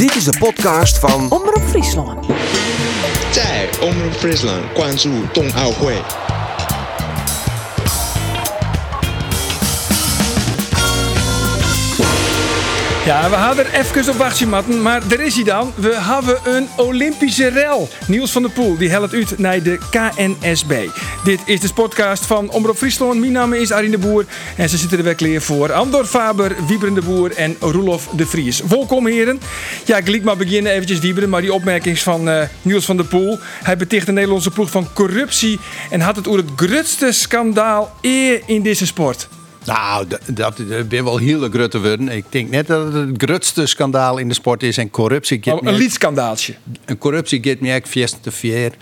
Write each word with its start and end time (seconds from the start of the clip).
Dit 0.00 0.14
is 0.14 0.24
de 0.24 0.38
podcast 0.38 0.98
van 0.98 1.30
Omroep 1.30 1.62
Friesland. 1.68 2.26
Zij, 3.32 3.68
Omroep 3.80 4.12
Friesland, 4.12 4.72
Kwanzhou, 4.72 5.28
Tong 5.32 5.52
Hui. 5.52 6.29
Ja, 13.04 13.30
we 13.30 13.36
hadden 13.36 13.66
er 13.66 13.80
even 13.80 14.12
op 14.12 14.18
wachtje, 14.18 14.46
matten, 14.46 14.82
maar 14.82 15.02
er 15.10 15.20
is 15.20 15.34
hij 15.34 15.44
dan. 15.44 15.72
We 15.74 15.94
hebben 15.94 16.38
een 16.44 16.68
Olympische 16.76 17.48
rel. 17.48 17.88
Niels 18.06 18.32
van 18.32 18.42
der 18.42 18.50
Poel, 18.50 18.76
die 18.76 18.90
helpt 18.90 19.12
uit 19.12 19.38
naar 19.38 19.62
de 19.62 19.78
KNSB. 19.90 20.88
Dit 21.24 21.40
is 21.44 21.60
de 21.60 21.72
podcast 21.74 22.26
van 22.26 22.50
Omroep 22.50 22.76
Friesland. 22.76 23.20
Mijn 23.20 23.32
naam 23.32 23.52
is 23.52 23.72
Arine 23.72 23.98
de 23.98 23.98
Boer 23.98 24.24
en 24.56 24.68
ze 24.68 24.76
zitten 24.76 24.98
er 24.98 25.04
weer 25.04 25.14
klaar 25.14 25.40
voor. 25.40 25.72
Andor 25.72 26.04
Faber, 26.04 26.56
Wieberen 26.66 26.94
de 26.94 27.02
Boer 27.02 27.32
en 27.36 27.56
Roelof 27.60 28.08
de 28.08 28.26
Vries. 28.26 28.62
Welkom 28.62 29.06
heren. 29.06 29.40
Ja, 29.84 29.96
ik 29.96 30.08
liet 30.08 30.24
maar 30.24 30.36
beginnen 30.36 30.72
eventjes 30.72 30.98
Wieberen, 30.98 31.28
maar 31.28 31.40
die 31.40 31.52
opmerking 31.52 31.98
van 31.98 32.28
eh, 32.28 32.42
Niels 32.62 32.84
van 32.84 32.96
der 32.96 33.06
Poel. 33.06 33.38
Hij 33.62 33.76
beticht 33.76 34.06
de 34.06 34.12
Nederlandse 34.12 34.50
ploeg 34.50 34.70
van 34.70 34.88
corruptie 34.92 35.60
en 35.90 36.00
had 36.00 36.16
het 36.16 36.28
over 36.28 36.40
het 36.40 36.50
grootste 36.56 37.12
schandaal 37.12 37.92
eer 38.00 38.42
in 38.46 38.62
deze 38.62 38.86
sport. 38.86 39.28
Nou, 39.64 40.06
dat 40.06 40.20
dat 40.26 40.88
ben 40.88 41.04
wel 41.04 41.16
heel 41.16 41.48
grote 41.50 41.80
worden. 41.80 42.08
Ik 42.08 42.24
denk 42.28 42.50
net 42.50 42.66
dat 42.66 42.92
het 42.92 43.08
het 43.08 43.22
grootste 43.22 43.66
schandaal 43.66 44.18
in 44.18 44.28
de 44.28 44.34
sport 44.34 44.62
is. 44.62 44.76
En 44.76 44.90
corruptie 44.90 45.52
Oh, 45.52 45.58
een 45.62 45.74
liedskandaaltje. 45.74 46.54
En 46.84 46.98
corruptie 46.98 47.44
gaat 47.44 47.60
me 47.60 47.72
echt 47.72 48.18
te 48.20 48.30
vier. 48.30 48.72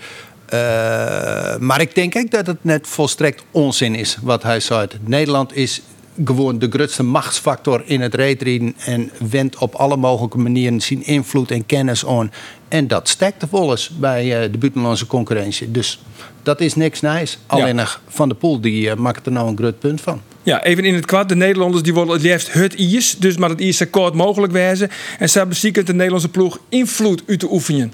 Eh, 0.45 1.57
maar 1.57 1.81
ik 1.81 1.95
denk 1.95 2.15
ook 2.15 2.31
dat 2.31 2.47
het 2.47 2.63
net 2.63 2.87
volstrekt 2.87 3.43
onzin 3.51 3.95
is 3.95 4.17
wat 4.21 4.43
hij 4.43 4.59
zei. 4.59 4.87
Nederland 5.01 5.55
is 5.55 5.81
gewoon 6.25 6.59
de 6.59 6.67
grootste 6.69 7.03
machtsfactor 7.03 7.81
in 7.85 8.01
het 8.01 8.15
reetreden 8.15 8.73
en 8.77 9.11
wendt 9.29 9.57
op 9.57 9.75
alle 9.75 9.97
mogelijke 9.97 10.37
manieren 10.37 10.81
zijn 10.81 11.05
invloed 11.05 11.51
en 11.51 11.65
kennis 11.65 12.05
aan. 12.05 12.31
En 12.67 12.87
dat 12.87 13.09
stekt 13.09 13.39
de 13.39 13.47
volles 13.47 13.89
bij 13.89 14.43
eh, 14.43 14.51
de 14.51 14.57
buitenlandse 14.57 15.07
concurrentie. 15.07 15.71
Dus 15.71 16.01
dat 16.43 16.61
is 16.61 16.75
niks 16.75 17.01
nice. 17.01 17.37
Alleen 17.45 17.75
nog 17.75 18.01
Van 18.07 18.29
der 18.29 18.37
Poel 18.37 18.61
die 18.61 18.89
eh, 18.89 18.95
maakt 18.95 19.25
er 19.25 19.31
nou 19.31 19.47
een 19.49 19.57
groot 19.57 19.79
punt 19.79 20.01
van. 20.01 20.21
Ja, 20.43 20.63
even 20.63 20.83
in 20.83 20.93
het 20.93 21.05
kwad. 21.05 21.29
De 21.29 21.35
Nederlanders 21.35 21.83
die 21.83 21.93
willen 21.93 22.13
het 22.13 22.21
liefst 22.21 22.53
het 22.53 22.75
IS. 22.75 23.15
Dus 23.17 23.37
maar 23.37 23.49
het 23.49 23.61
IS 23.61 23.77
zo 23.77 23.85
kort 23.89 24.13
mogelijk 24.13 24.53
wezen. 24.53 24.89
En 25.19 25.29
ze 25.29 25.45
beziekend 25.45 25.87
de 25.87 25.93
Nederlandse 25.93 26.29
ploeg 26.29 26.59
invloed 26.69 27.23
uit 27.27 27.39
te 27.39 27.51
oefenen. 27.51 27.93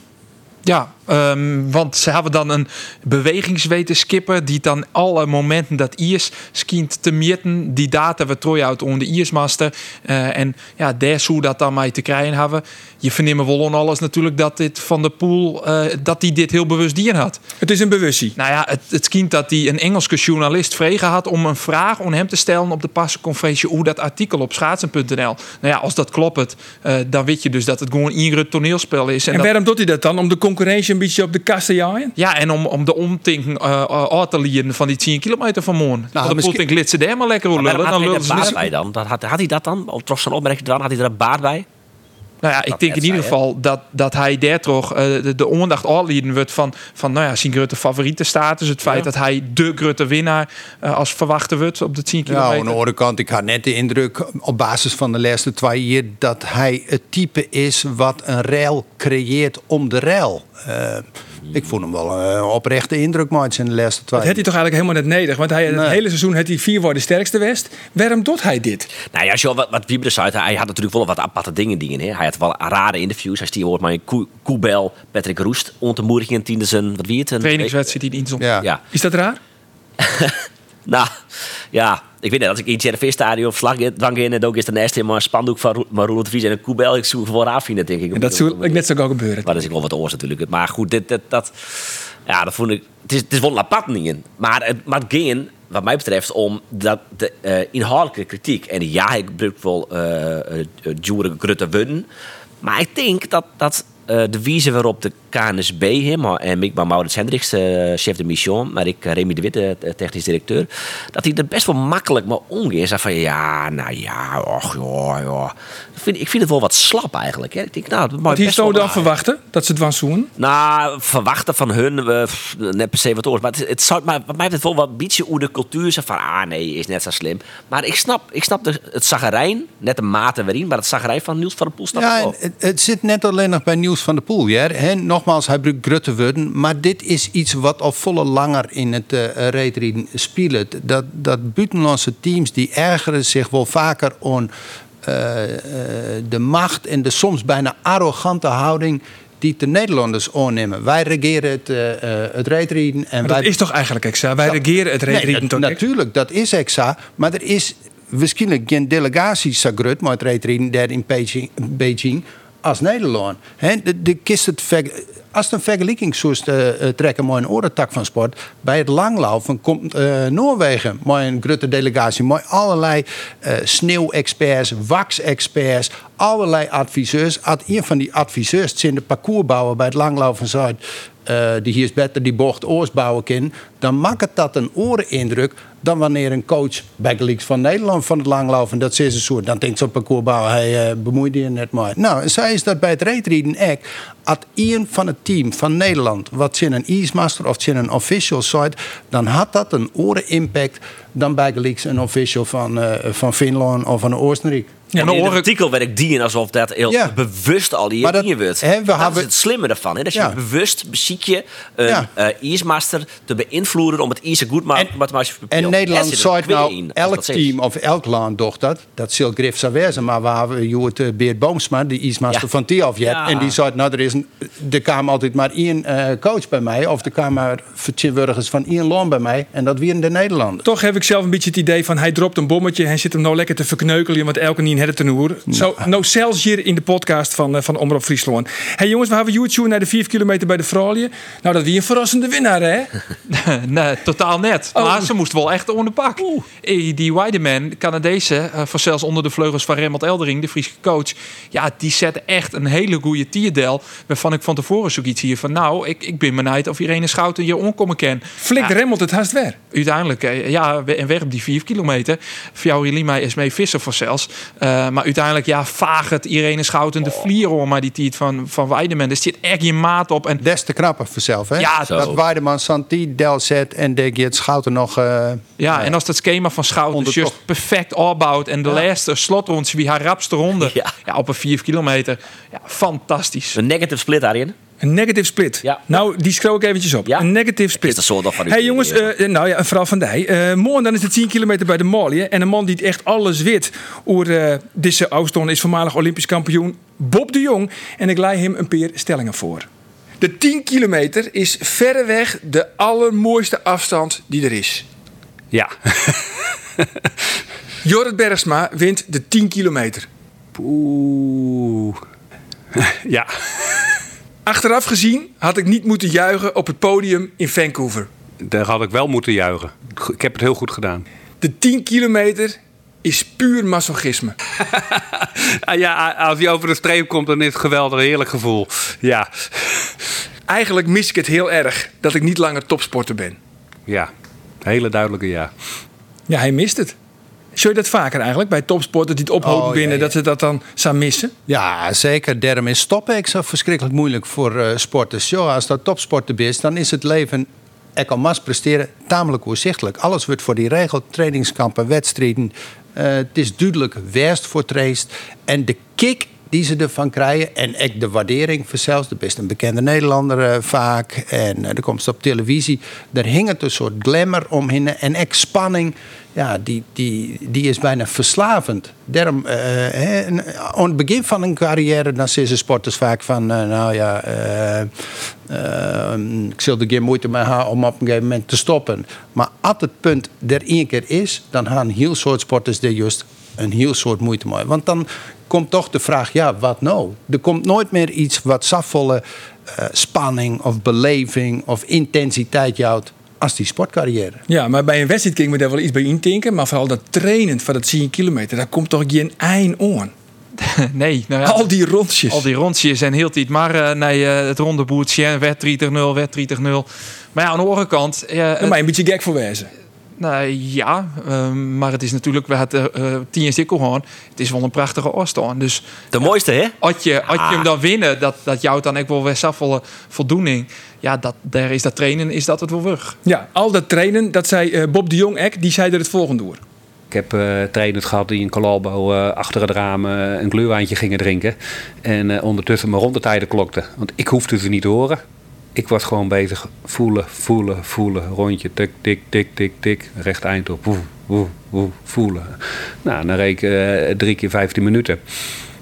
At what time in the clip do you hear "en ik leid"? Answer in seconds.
297.97-298.39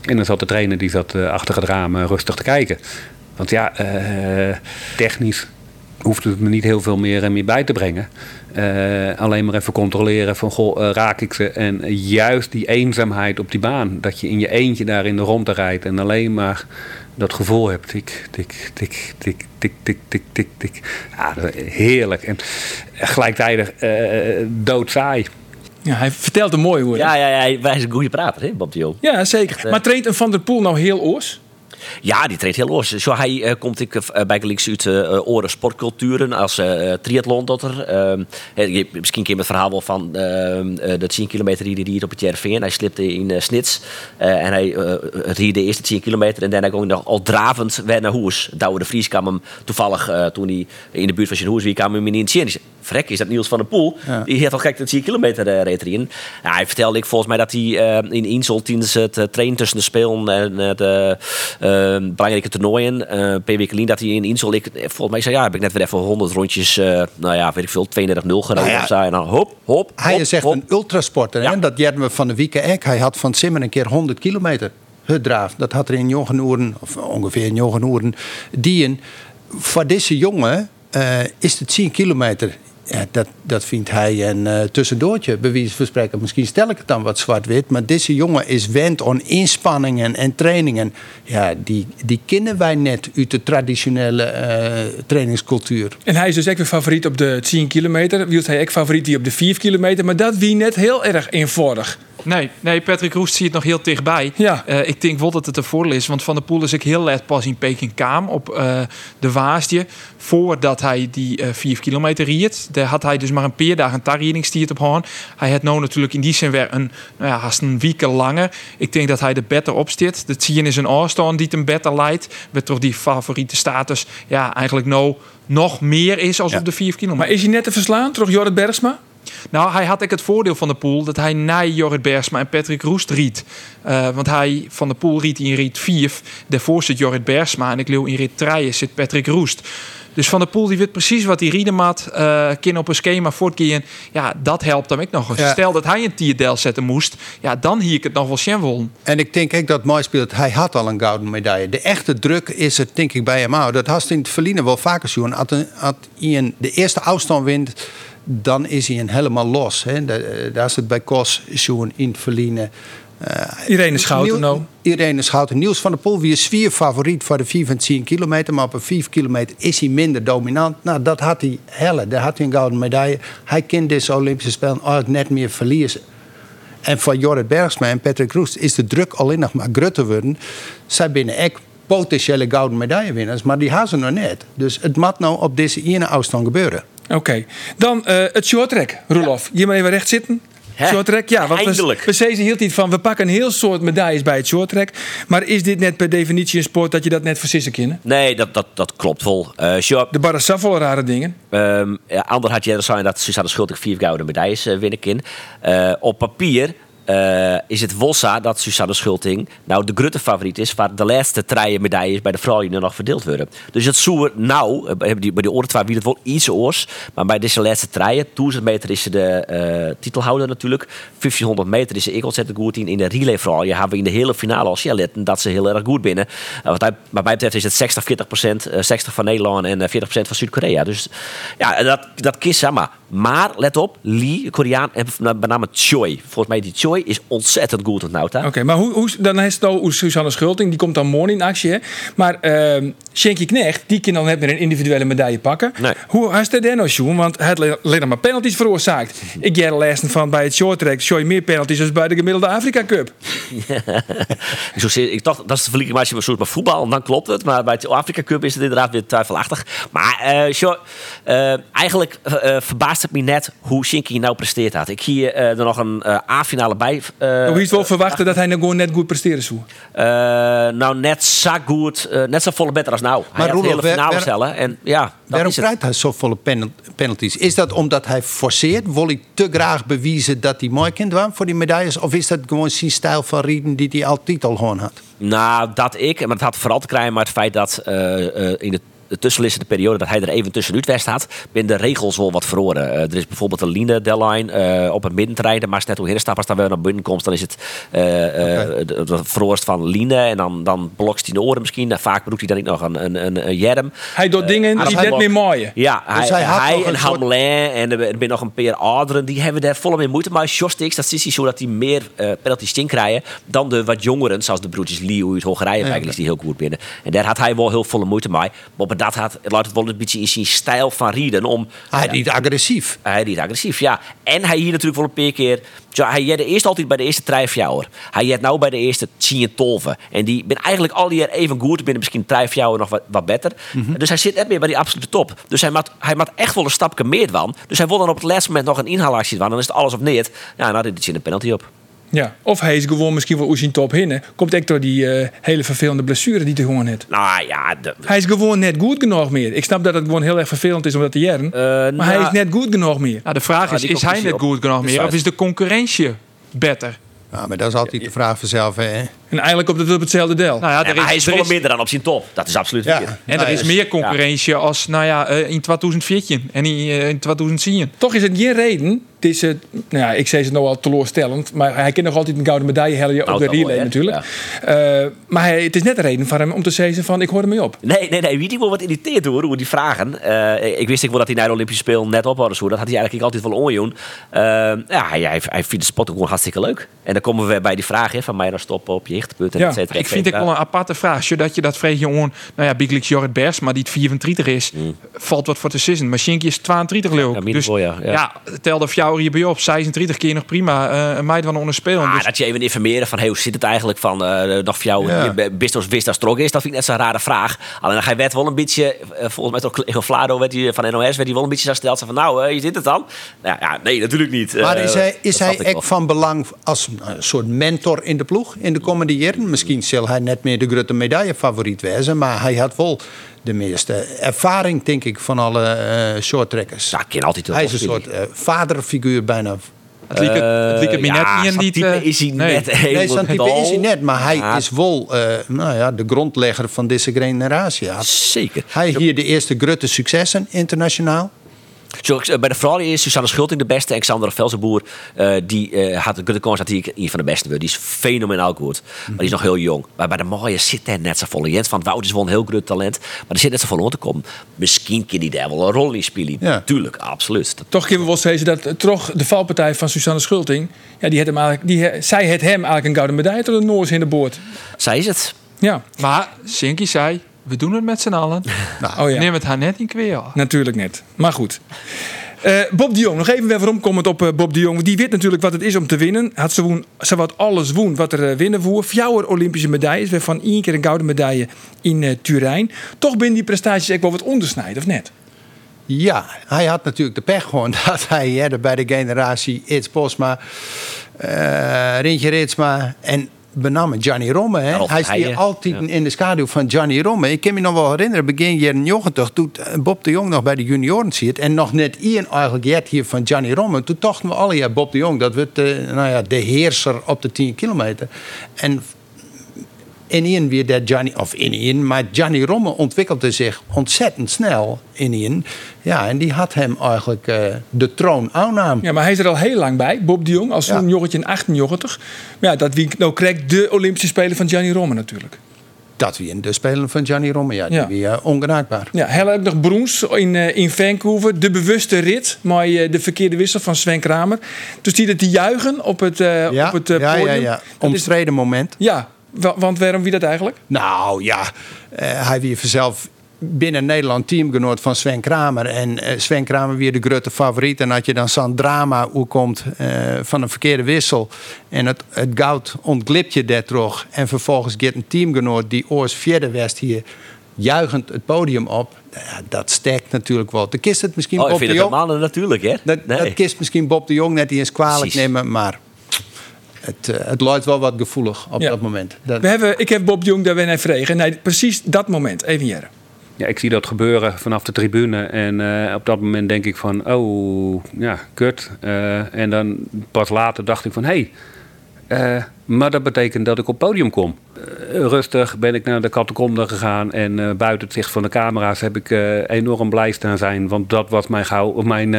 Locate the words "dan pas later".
579.49-580.65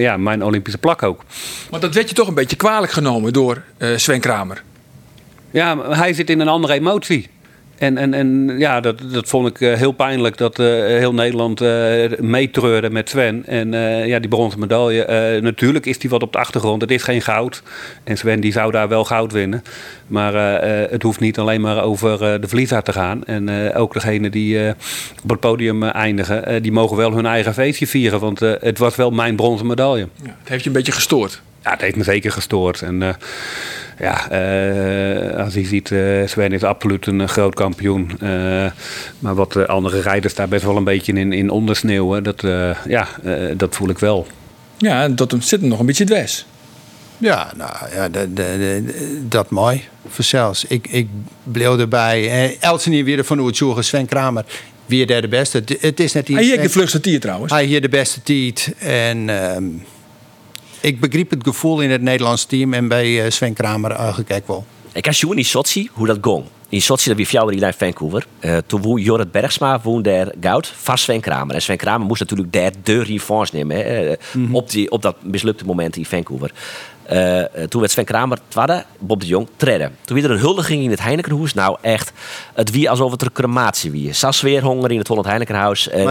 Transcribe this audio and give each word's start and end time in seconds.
ja, 0.00 0.16
mijn 0.16 0.44
Olympische 0.44 0.78
plak 0.78 1.02
ook. 1.02 1.24
Maar 1.70 1.80
dat 1.80 1.94
werd 1.94 2.08
je 2.08 2.14
toch 2.14 2.28
een 2.28 2.34
beetje 2.34 2.56
kwalijk 2.56 2.92
genomen 2.92 3.32
door 3.32 3.62
Sven 3.96 4.20
Kramer. 4.20 4.62
Ja, 5.50 5.90
hij 5.90 6.12
zit 6.12 6.30
in 6.30 6.40
een 6.40 6.48
andere 6.48 6.72
emotie. 6.72 7.28
En, 7.78 7.98
en, 7.98 8.14
en 8.14 8.58
ja, 8.58 8.80
dat, 8.80 9.00
dat 9.12 9.28
vond 9.28 9.48
ik 9.48 9.60
eh, 9.60 9.74
heel 9.74 9.92
pijnlijk 9.92 10.36
dat 10.36 10.58
eh, 10.58 10.66
heel 10.66 11.14
Nederland 11.14 11.60
eh 11.60 12.18
meetreurde 12.18 12.90
met 12.90 13.08
Sven. 13.08 13.42
En 13.46 13.72
ja, 14.06 14.18
die 14.18 14.28
bronzen 14.28 14.60
medaille, 14.60 15.40
natuurlijk 15.42 15.86
is 15.86 15.98
die 15.98 16.10
wat 16.10 16.22
op 16.22 16.32
de 16.32 16.38
achtergrond. 16.38 16.80
Het 16.80 16.90
is 16.90 17.02
geen 17.02 17.22
goud. 17.22 17.62
En 18.04 18.16
Sven 18.16 18.40
die 18.40 18.52
zou 18.52 18.72
daar 18.72 18.88
wel 18.88 19.04
goud 19.04 19.32
winnen. 19.32 19.62
Maar 20.06 20.62
het 20.90 21.02
hoeft 21.02 21.20
niet 21.20 21.38
alleen 21.38 21.60
maar 21.60 21.82
over 21.82 22.40
de 22.40 22.48
verliezer 22.48 22.82
te 22.82 22.92
gaan. 22.92 23.24
En 23.24 23.74
ook 23.74 23.92
degene 23.92 24.30
die 24.30 24.68
op 25.22 25.30
het 25.30 25.40
podium 25.40 25.82
eindigen, 25.82 26.62
die 26.62 26.72
mogen 26.72 26.96
wel 26.96 27.12
hun 27.12 27.26
eigen 27.26 27.54
feestje 27.54 27.86
vieren. 27.86 28.20
Want 28.20 28.40
het 28.40 28.78
was 28.78 28.96
wel 28.96 29.10
mijn 29.10 29.36
bronzen 29.36 29.66
medaille. 29.66 30.08
Het 30.22 30.48
heeft 30.48 30.62
je 30.62 30.68
een 30.68 30.76
beetje 30.76 30.92
gestoord. 30.92 31.42
Ja, 31.62 31.70
het 31.70 31.80
heeft 31.80 31.96
me 31.96 32.04
zeker 32.04 32.32
gestoord. 32.32 32.82
En 32.82 33.16
ja, 34.00 34.30
eh, 34.30 35.44
als 35.44 35.54
je 35.54 35.64
ziet, 35.64 35.90
eh, 35.90 36.26
Sven 36.26 36.52
is 36.52 36.62
absoluut 36.62 37.06
een 37.06 37.20
eh, 37.20 37.28
groot 37.28 37.54
kampioen. 37.54 38.10
Eh, 38.20 38.30
maar 39.18 39.34
wat 39.34 39.52
de 39.52 39.66
andere 39.66 40.00
rijders 40.00 40.34
daar 40.34 40.48
best 40.48 40.64
wel 40.64 40.76
een 40.76 40.84
beetje 40.84 41.12
in, 41.12 41.32
in 41.32 41.50
ondersneeuwen, 41.50 42.22
dat, 42.22 42.44
eh, 42.44 42.70
ja, 42.86 43.08
eh, 43.24 43.34
dat 43.56 43.74
voel 43.74 43.88
ik 43.88 43.98
wel. 43.98 44.26
Ja, 44.76 45.08
dat 45.08 45.34
zit 45.38 45.60
hem 45.60 45.68
nog 45.68 45.80
een 45.80 45.86
beetje 45.86 46.04
dwes. 46.04 46.46
Ja, 47.18 47.52
nou 47.56 47.72
ja, 47.94 48.08
dat, 49.28 49.50
mooi. 49.50 49.82
Vanzelfs. 50.08 50.64
Ik, 50.64 50.88
ik 50.90 51.08
bleef 51.42 51.78
erbij. 51.78 52.30
Eh, 52.30 52.62
Elsen 52.62 53.04
weer 53.04 53.24
van 53.24 53.38
het 53.38 53.56
zoeken, 53.56 53.84
Sven 53.84 54.06
Kramer. 54.06 54.44
Weer 54.86 55.06
daar 55.06 55.20
de 55.20 55.28
beste. 55.28 55.58
Het, 55.58 55.76
het 55.80 56.00
is 56.00 56.12
net 56.12 56.26
die. 56.26 56.36
Hij 56.36 56.44
heeft 56.44 56.62
de 56.62 56.68
vlugste 56.68 57.00
tier 57.00 57.20
trouwens. 57.20 57.52
Hij 57.52 57.64
hier 57.64 57.80
de 57.80 57.88
beste 57.88 58.22
tijd. 58.22 58.74
En 58.78 59.28
ehm, 59.28 59.64
ik 60.80 61.00
begreep 61.00 61.30
het 61.30 61.42
gevoel 61.42 61.80
in 61.80 61.90
het 61.90 62.02
Nederlands 62.02 62.44
team 62.44 62.74
en 62.74 62.88
bij 62.88 63.24
eh, 63.24 63.30
Sven 63.30 63.54
Kramer 63.54 63.90
eigenlijk 63.90 64.46
wel. 64.46 64.66
Ik 64.92 65.12
zien 65.12 65.36
in 65.36 65.44
Sochi 65.44 65.88
hoe 65.92 66.06
dat 66.06 66.18
ging. 66.20 66.44
In 66.68 66.82
Sochi, 66.82 67.08
dat 67.08 67.16
wie 67.16 67.26
fjouwer 67.26 67.54
in 67.54 67.72
Vancouver. 67.72 68.26
Eh, 68.38 68.56
toen 68.66 68.82
woon 68.82 69.00
Jorrit 69.00 69.32
Bergsma 69.32 69.80
woon 69.80 70.02
daar 70.02 70.32
goud 70.40 70.66
van 70.76 70.98
Sven 70.98 71.20
Kramer. 71.20 71.54
En 71.54 71.62
Sven 71.62 71.76
Kramer 71.76 72.06
moest 72.06 72.20
natuurlijk 72.20 72.52
daar 72.52 72.72
de 72.82 73.02
revanche 73.02 73.56
nemen. 73.56 73.76
Hè, 73.76 73.82
eh, 73.82 74.54
op, 74.54 74.70
die, 74.70 74.90
op 74.90 75.02
dat 75.02 75.16
mislukte 75.22 75.64
moment 75.64 75.96
in 75.96 76.04
Vancouver. 76.04 76.52
Eh, 77.08 77.38
eh, 77.40 77.68
toen 77.68 77.80
werd 77.80 77.92
Sven 77.92 78.04
Kramer 78.04 78.38
tweede, 78.48 78.84
Bob 78.98 79.20
de 79.20 79.26
Jong 79.26 79.48
treden. 79.56 79.96
Toen 80.04 80.16
weer 80.16 80.24
er 80.24 80.30
een 80.30 80.38
huldiging 80.38 80.82
in 80.82 80.90
het 80.90 81.02
Heinekenhoes. 81.02 81.54
Nou 81.54 81.76
echt, 81.80 82.12
het 82.54 82.70
wie 82.70 82.90
alsof 82.90 83.10
het 83.10 83.22
een 83.22 83.32
crematie 83.32 83.90
wie. 83.90 84.12
Sas 84.12 84.40
weer 84.40 84.62
honger 84.62 84.90
in 84.90 84.98
het 84.98 85.08
Holland 85.08 85.26
Heinekenhuis. 85.26 85.88
Uh. 85.88 86.06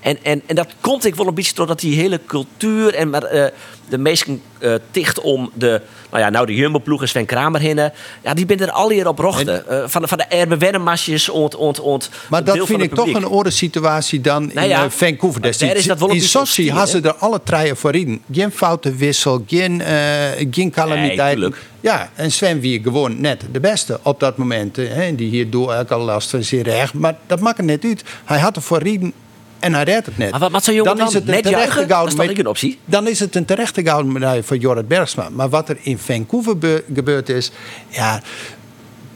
En, 0.00 0.18
en, 0.22 0.42
en 0.46 0.54
dat 0.54 0.68
komt 0.80 1.04
ik 1.04 1.14
wel 1.14 1.26
een 1.26 1.34
beetje 1.34 1.54
doordat 1.54 1.80
die 1.80 1.96
hele 1.96 2.20
cultuur 2.26 2.94
en 2.94 3.10
maar, 3.10 3.52
de 3.88 3.98
meesten 3.98 4.42
eh 4.58 4.74
ticht 4.90 5.20
om 5.20 5.50
de, 5.54 5.80
nou 6.10 6.22
ja, 6.22 6.30
nou 6.30 6.46
de 6.46 6.54
Jumbo-ploeg 6.54 7.00
en 7.00 7.08
Sven 7.08 7.26
Kramer 7.26 7.60
hinnen. 7.60 7.92
Ja, 8.22 8.34
die 8.34 8.46
ben 8.46 8.58
er 8.58 8.70
al 8.70 8.90
hier 8.90 9.08
op 9.08 9.18
rochten. 9.18 9.68
Eh, 9.68 9.82
van, 9.86 10.02
de, 10.02 10.08
van 10.08 10.18
de 10.18 10.24
Erbe 10.24 10.56
Wennemasjes 10.56 11.28
ont, 11.28 11.54
ont, 11.54 11.80
ont. 11.80 12.10
Maar 12.28 12.44
dat 12.44 12.66
vind 12.66 12.82
ik 12.82 12.94
toch 12.94 13.12
een 13.12 13.26
orde 13.26 13.50
situatie 13.50 14.20
dan 14.20 14.50
Nou 14.54 14.68
in 14.68 14.72
eh, 14.72 14.84
Vancouver. 14.88 15.40
daar 15.40 15.76
is 15.76 15.86
dat 15.86 15.98
wel 15.98 16.10
in 16.10 16.20
Sochi 16.20 16.46
subtiel, 16.46 16.74
hadden 16.74 17.02
ze 17.02 17.08
er 17.08 17.14
alle 17.14 17.40
treien 17.44 17.76
voor 17.76 17.94
in. 17.94 18.22
Geen 18.32 18.50
foute 18.50 18.94
wissel, 18.94 19.44
geen, 19.46 19.82
geen 20.50 20.70
calamiteit. 20.70 21.54
ja, 21.80 22.10
en 22.14 22.32
Sven 22.32 22.60
wie 22.60 22.82
gewoon 22.82 23.20
net 23.20 23.44
de 23.52 23.60
beste 23.60 24.00
op 24.02 24.20
dat 24.20 24.36
moment. 24.36 24.76
Hè, 24.76 25.14
die 25.14 25.28
hier 25.28 25.50
door 25.50 25.74
ook 25.74 25.90
al 25.90 26.00
last 26.00 26.30
van 26.30 26.42
zijn 26.42 26.62
recht. 26.62 26.94
Maar 26.94 27.16
dat 27.26 27.40
maakt 27.40 27.56
het 27.56 27.66
net 27.66 27.84
uit. 27.84 28.04
Hij 28.24 28.38
had 28.38 28.56
er 28.56 28.62
voor 28.62 28.86
in 28.86 29.12
en 29.66 29.74
hij 29.74 29.84
redt 29.84 30.06
het 30.06 30.18
net. 30.18 30.30
Maar 30.30 30.40
wat, 30.40 30.50
wat 30.50 30.64
zou 30.64 30.76
jongen 30.76 30.96
dan, 30.96 31.06
is 31.06 31.12
het 31.14 31.22
een 31.22 31.30
net 31.30 31.42
terechte 31.42 31.86
juichen? 31.86 32.16
Dat 32.16 32.30
is 32.30 32.38
een 32.38 32.46
optie? 32.46 32.78
dan 32.84 33.08
is 33.08 33.20
het 33.20 33.34
een 33.36 33.44
terechte 33.44 33.84
gouden 33.84 34.12
medaille 34.12 34.42
voor 34.42 34.56
Jorrit 34.56 34.88
Bergsma. 34.88 35.28
Maar 35.32 35.48
wat 35.48 35.68
er 35.68 35.76
in 35.82 35.98
Vancouver 35.98 36.58
be- 36.58 36.84
gebeurd 36.94 37.28
is, 37.28 37.50
ja, 37.88 38.22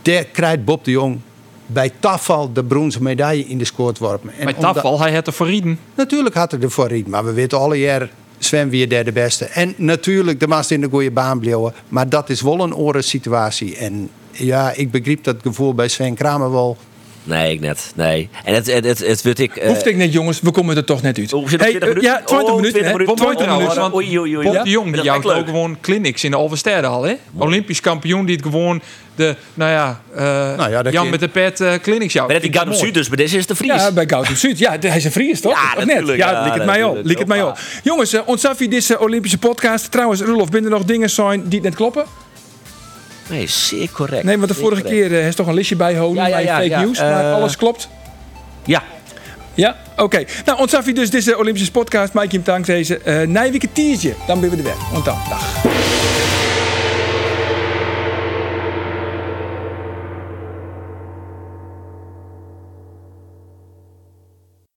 daar 0.03 0.25
krijgt 0.25 0.65
Bob 0.65 0.85
de 0.85 0.91
Jong 0.91 1.21
bij 1.67 1.93
tafel 2.01 2.53
de 2.53 2.65
bronzen 2.65 3.03
medaille 3.03 3.45
in 3.45 3.59
de 3.59 3.65
scoort 3.65 3.99
worpen. 3.99 4.31
En 4.39 4.45
Bij 4.45 4.55
Tafel, 4.55 5.01
hij 5.01 5.15
had 5.15 5.27
er 5.27 5.33
voor 5.33 5.47
Rieden. 5.47 5.79
Natuurlijk 5.95 6.35
had 6.35 6.51
hij 6.51 6.61
ervoor 6.61 6.93
niet, 6.93 7.07
maar 7.07 7.25
we 7.25 7.33
weten 7.33 7.59
alle 7.59 7.79
jaar 7.79 8.11
Sven 8.39 8.69
weer 8.69 8.89
derde 8.89 9.13
beste. 9.13 9.45
En 9.45 9.75
natuurlijk, 9.77 10.41
de 10.41 10.47
maast 10.47 10.71
in 10.71 10.81
de 10.81 10.89
goede 10.89 11.11
baan 11.11 11.39
blijven. 11.39 11.75
Maar 11.89 12.09
dat 12.09 12.31
is 12.31 12.41
wel 12.41 12.61
een 12.61 12.75
oren 12.75 13.05
situatie. 13.05 13.77
En 13.77 14.11
ja, 14.31 14.73
ik 14.73 14.91
begreep 14.91 15.25
dat 15.25 15.37
gevoel 15.43 15.75
bij 15.75 15.89
Sven 15.89 16.15
Kramer 16.15 16.53
wel. 16.53 16.77
Nee, 17.23 17.53
ik 17.53 17.61
net. 17.61 17.93
Nee. 17.95 18.29
En 18.45 18.55
het, 18.55 18.67
het, 18.73 18.85
het, 18.85 18.99
het 19.07 19.23
weet 19.23 19.39
ik... 19.39 19.57
eh, 19.57 19.69
Hoeft 19.69 19.87
ik 19.87 19.97
net, 19.97 20.13
jongens. 20.13 20.41
We 20.41 20.51
komen 20.51 20.77
er 20.77 20.85
toch 20.85 21.03
net 21.03 21.19
uit. 21.19 21.33
Oh, 21.33 21.49
zit 21.49 21.61
Hey, 21.61 21.69
20 21.69 21.89
minuten? 21.89 22.11
ja, 22.11 22.23
20 22.25 22.49
Oh, 22.49 22.55
minuten. 22.57 22.81
20 22.81 22.83
hè. 22.93 22.93
minuten. 22.99 23.17
20 23.17 23.47
Oh, 23.47 23.57
minuten. 23.57 23.95
oei, 23.95 24.19
oei, 24.19 24.37
oei. 24.37 24.45
Bob 24.47 24.55
Ja? 24.55 24.63
de 24.63 24.71
Jong, 24.71 24.87
Dat 24.87 24.95
die 24.95 25.05
jouwt 25.05 25.25
ook 25.33 25.47
gewoon 25.47 25.77
clinics 25.81 26.25
in 26.25 26.31
de 26.31 26.37
Alversterdehal, 26.37 27.03
hè? 27.03 27.15
Olympisch 27.39 27.81
kampioen 27.81 28.25
die 28.27 28.37
het 28.37 28.45
gewoon 28.45 28.83
de, 29.15 29.37
nou 29.55 29.71
ja, 29.71 30.01
eh, 30.15 30.23
Nou 30.57 30.71
ja, 30.71 30.83
dat 30.83 30.93
Jan 30.93 31.11
met 31.11 31.21
de 31.21 31.29
pet 31.29 31.61
eh 31.61 31.73
clinics 31.83 32.13
jouwt. 32.13 32.29
Maar 32.31 32.41
dat 32.41 32.61
op 32.61 32.67
Mooi. 32.67 32.79
Zuid, 32.79 32.95
dus 32.95 33.09
bij 33.09 33.17
deze 33.17 33.37
is 33.37 33.47
de 33.47 33.57
Fries. 33.57 33.73
Ja, 33.75 33.93
bij 33.93 34.09
Goud 34.09 34.27
Zuid. 34.35 34.59
Ja, 34.59 34.77
hij 34.81 34.97
is 34.97 35.05
een 35.05 35.11
Fries, 35.13 35.41
toch? 35.41 35.53
Ja, 35.53 35.69
of 35.77 35.85
net? 35.85 35.87
natuurlijk, 35.87 36.19
Ja, 36.19 36.31
ja, 36.31 36.45
liek 36.45 36.55
het 36.55 36.65
mij 36.65 36.85
al. 36.85 36.99
Liek 37.03 37.19
het 37.19 37.29
mij 37.29 37.41
al. 37.43 37.47
Hoppa. 37.47 37.61
Jongens, 37.83 38.15
uh, 38.15 38.21
ontsaf 38.25 38.59
je 38.59 38.69
deze 38.69 39.01
Olympische 39.01 39.39
podcast. 39.39 39.91
Trouwens, 39.91 40.21
Rolof, 40.21 40.49
binnen 40.49 40.71
er 40.71 40.77
nog 40.79 40.87
dingen 40.87 41.11
zijn 41.11 41.49
die 41.49 41.61
net 41.61 41.75
kloppen? 41.75 42.05
Nee, 43.31 43.47
zeer 43.47 43.91
correct. 43.93 44.25
Nee, 44.25 44.37
want 44.37 44.49
de 44.49 44.55
vorige 44.55 44.83
correct. 44.83 45.01
keer 45.09 45.19
uh, 45.21 45.27
is 45.27 45.35
toch 45.35 45.47
een 45.47 45.55
listje 45.55 45.77
bijhouden 45.77 46.23
Ja, 46.29 46.39
ja, 46.39 46.57
bij 46.57 46.69
fake 46.69 46.85
news. 46.85 46.99
maar 46.99 47.25
Eh, 47.25 47.35
alles 47.35 47.57
klopt. 47.57 47.89
Ja. 48.65 48.83
Ja, 49.55 49.77
oké. 49.97 50.25
Nou, 50.45 50.59
ontsaf 50.59 50.87
je 50.87 50.93
dus 50.95 51.11
deze 51.11 51.39
Olympische 51.39 51.71
podcast. 51.71 52.13
Mike 52.15 52.35
hem 52.35 52.45
dank 52.45 52.67
deze 52.67 53.01
uh, 53.05 53.27
Nijweke 53.27 53.69
tiertje. 53.73 54.15
Dan 54.27 54.41
ben 54.41 54.51
we 54.51 54.57
er 54.57 54.63
weg. 54.63 54.91
Want 54.93 55.05
dan, 55.05 55.19
dag. 55.29 55.70